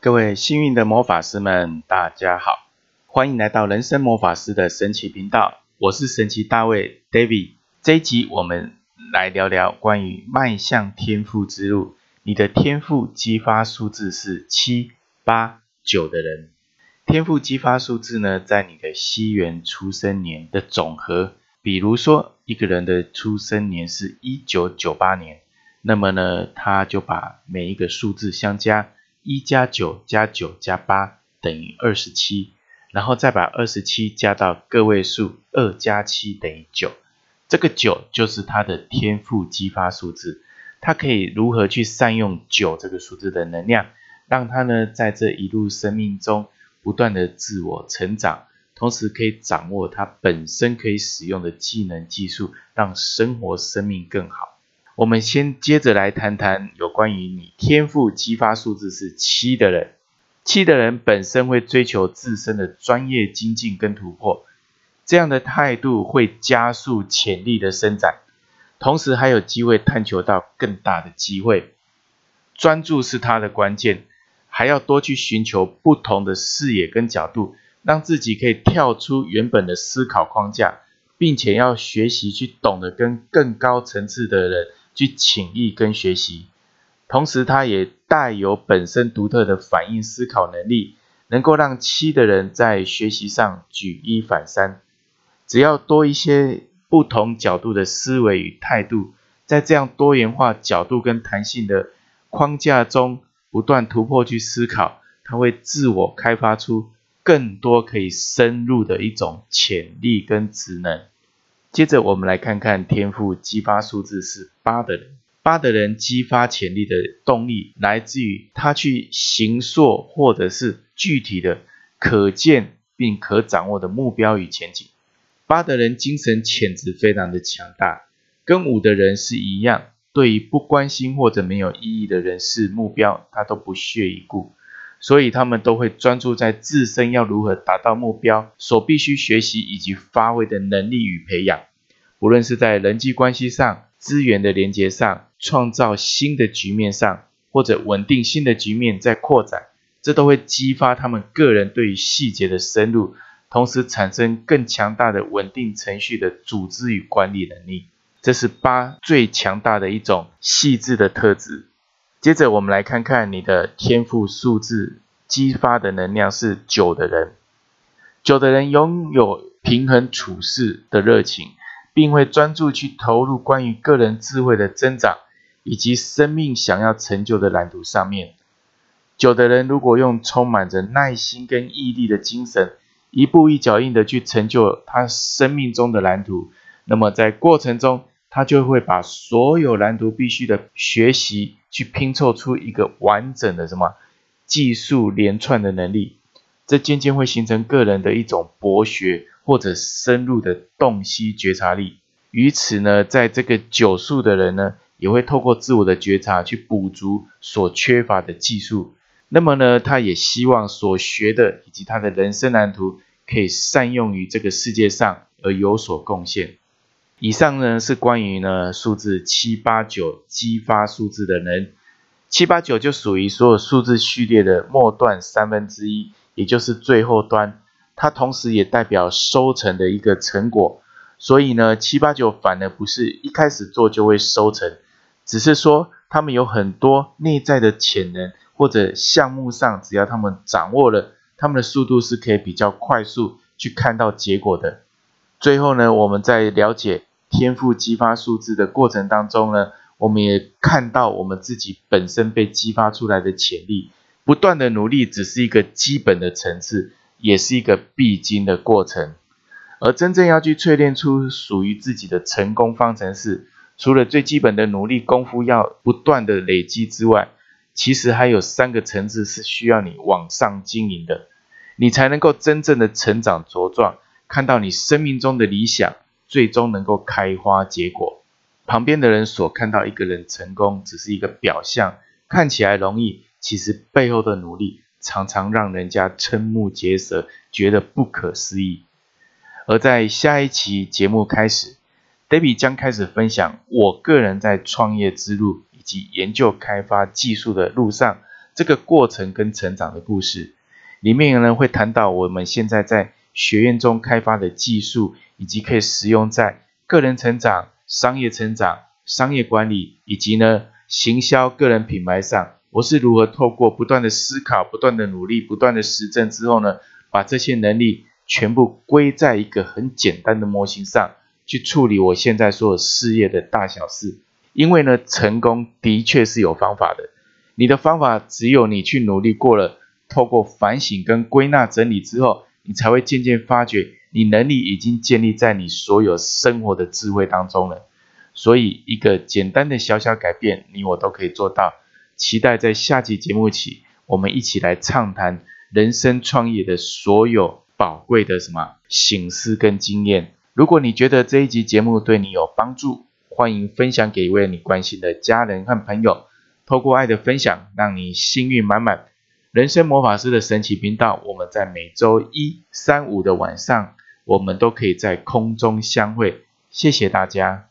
[0.00, 2.68] 各位幸运的魔法师们，大家好，
[3.06, 5.60] 欢迎来到人生魔法师的神奇频道。
[5.76, 7.54] 我是神奇大卫 David。
[7.82, 8.74] 这一集我们
[9.12, 11.96] 来聊聊关于迈向天赋之路。
[12.22, 14.92] 你的天赋激发数字是七、
[15.24, 16.50] 八、九的人。
[17.04, 21.34] 天赋激发数字呢，在你的西元出生年的总和。
[21.60, 25.40] 比如说，一个人的出生年是一九九八年，
[25.82, 28.90] 那么呢，他就把每一个数字相加。
[29.30, 32.54] 一加九加九加八等于二十七，
[32.92, 36.92] 然后再把二十七加到个位数，二加七等于九。
[37.46, 40.42] 这个九就是他的天赋激发数字，
[40.80, 43.88] 他可以如何去善用九这个数字的能量，
[44.28, 46.46] 让他呢在这一路生命中
[46.82, 54.57] 不断的自我成长，同时可以掌握他本身可以使用的技能技术，让生活生命更好。
[54.98, 59.92] 我们先接着来谈谈有关于你天赋激发数字是七的人。
[60.44, 64.44] 七的人本身会追求自身的专业精进跟突破，
[65.06, 68.16] 这样的态度会加速潜力的伸展，
[68.80, 71.74] 同时还有机会探求到更大的机会。
[72.56, 74.02] 专注是他的关键，
[74.48, 77.54] 还要多去寻求不同的视野跟角度，
[77.84, 80.80] 让自己可以跳出原本的思考框架，
[81.16, 84.66] 并且要学习去懂得跟更高层次的人。
[84.98, 86.46] 去请益跟学习，
[87.06, 90.96] 同时他也带有本身独特的反应思考能力，
[91.28, 94.80] 能够让七的人在学习上举一反三。
[95.46, 99.14] 只要多一些不同角度的思维与态度，
[99.46, 101.90] 在这样多元化角度跟弹性的
[102.28, 103.20] 框架中
[103.52, 106.90] 不断突破去思考，他会自我开发出
[107.22, 111.02] 更多可以深入的一种潜力跟职能。
[111.70, 115.18] 接着我们来看看天赋激发数字是八的人。
[115.42, 116.94] 八的人激发潜力的
[117.24, 121.62] 动力来自于他去行塑或者是具体的、
[121.98, 124.88] 可见并可掌握的目标与前景。
[125.46, 128.02] 八的人精神潜质非常的强大，
[128.44, 134.52] 跟五的人是一样，对于不关心或者没有意义的人事目标，他都不屑一顾。
[135.00, 141.60] 所以他们都会专注在自身要如何达到目标所必须学习以及发挥的能力与培养，
[142.18, 149.62] 无论是在人际关系上、资源的连接上、创造新的局面上，或者稳定新的局面在扩展，
[150.02, 153.14] 这都会激发他们个人对于细节的深入，
[153.50, 157.86] 同时产生更强大的稳定程序的组织与管理能力。
[158.20, 161.68] 这是八最强大的一种细致的特质。
[162.20, 164.98] 接着我们来看看你的天赋数字
[165.28, 167.34] 激发的能量是九的人，
[168.24, 171.52] 九的人拥有平衡处事的热情，
[171.94, 175.16] 并会专注去投入关于个人智慧的增长
[175.62, 178.34] 以及生命想要成就的蓝图上面。
[179.16, 182.72] 九的人如果用充满着耐心跟毅力的精神，
[183.10, 186.50] 一步一脚印的去成就他生命中的蓝图，
[186.84, 193.94] 那么在过程中，他就会把所有蓝图必须的学习去拼凑出一个完整的什么
[194.46, 196.16] 技术连串的能力，
[196.66, 201.98] 这渐渐会形成个人的一种博学或者深入的洞悉觉察力。
[202.30, 208.94] 于此呢，在这个九数的人呢，也会透过自我的觉察去补足所缺乏的技术。
[209.30, 216.56] 那么呢，他也希望所学的以及他的人生蓝图可以善用于这个世界上而有所贡献。
[217.20, 221.72] 以上呢是关于呢数字七八九激发数字的人，
[222.28, 227.60] 七八九就属于所有数字序列的末段三分之一，也就是最后端，
[227.96, 230.80] 它同时也代表收成的一个成果。
[231.18, 234.76] 所以呢，七八九反而不是一开始做就会收成，
[235.24, 244.82] 只是说他们有很多内在的潜能，或者项目上只要他们掌握了，他们的速度是可以比较快速去看到结果的。
[245.40, 247.02] 最后呢，我们在了解。
[247.30, 253.90] 天赋激发数字的过程当中呢，我们也看到我们自己本身被激发出来的潜力，
[254.24, 259.14] 不断的努力只是一个基本的层次，也是一个必经的过程。
[259.80, 267.28] 而真正要去淬炼出属于自己的成功方程式，除了最基本的努力功夫要不断的累积之外，
[267.74, 271.28] 其实还有三个层次是需要你往上经营的，
[271.76, 275.94] 你才能够真正的成长茁壮，看到你生命中的理想。
[276.28, 278.22] 最终能够开花结果。
[278.66, 281.96] 旁边的人所看到一个人成功，只是一个表象，
[282.28, 288.82] 看起来容易，其实背后的努力常常让人家瞠目结舌，觉得不可思议。
[289.66, 291.76] 而在下一期节目开始
[292.28, 298.18] ，Debbie 将开始分享我个人在创业之路以及研究开发技术的路上，
[298.54, 300.54] 这个过程跟成长的故事。
[301.00, 316.78] 里面有人会谈到我们现在在学院中开发的技术，以及可以使用在个人成长、商业成长、商业管理，以及呢行销个人品牌上，我是如何透过不断的思考、不断的努力、不断的实证之后呢，
[317.10, 321.12] 把这些能力全部归在一个很简单的模型上
[321.46, 324.18] 去处理我现在所有事业的大小事。
[324.52, 327.08] 因为呢，成功的确是有方法的，
[327.54, 332.42] 你的方法只有你去努力过了，透过反省跟归纳整理之后。
[332.68, 337.86] 你才会渐渐发觉，你能力已经建立在你所有生活的智慧当中了。
[338.34, 341.72] 所以，一个简单的小小改变，你我都可以做到。
[342.14, 345.40] 期待在下期节目起，我们一起来畅谈
[345.72, 350.34] 人生创业的所有宝贵的什么醒思跟经验。
[350.52, 356.26] 如果你觉得这一集节目对你有帮助，欢迎分享给一位你关心的家人和朋友。
[356.66, 359.06] 透过爱的分享，让你幸运满满。
[359.50, 366.44] 人生魔法师的神奇频道，我们在每周一、三、五的晚上，我们都可以在空中相会。
[366.68, 367.67] 谢谢大家。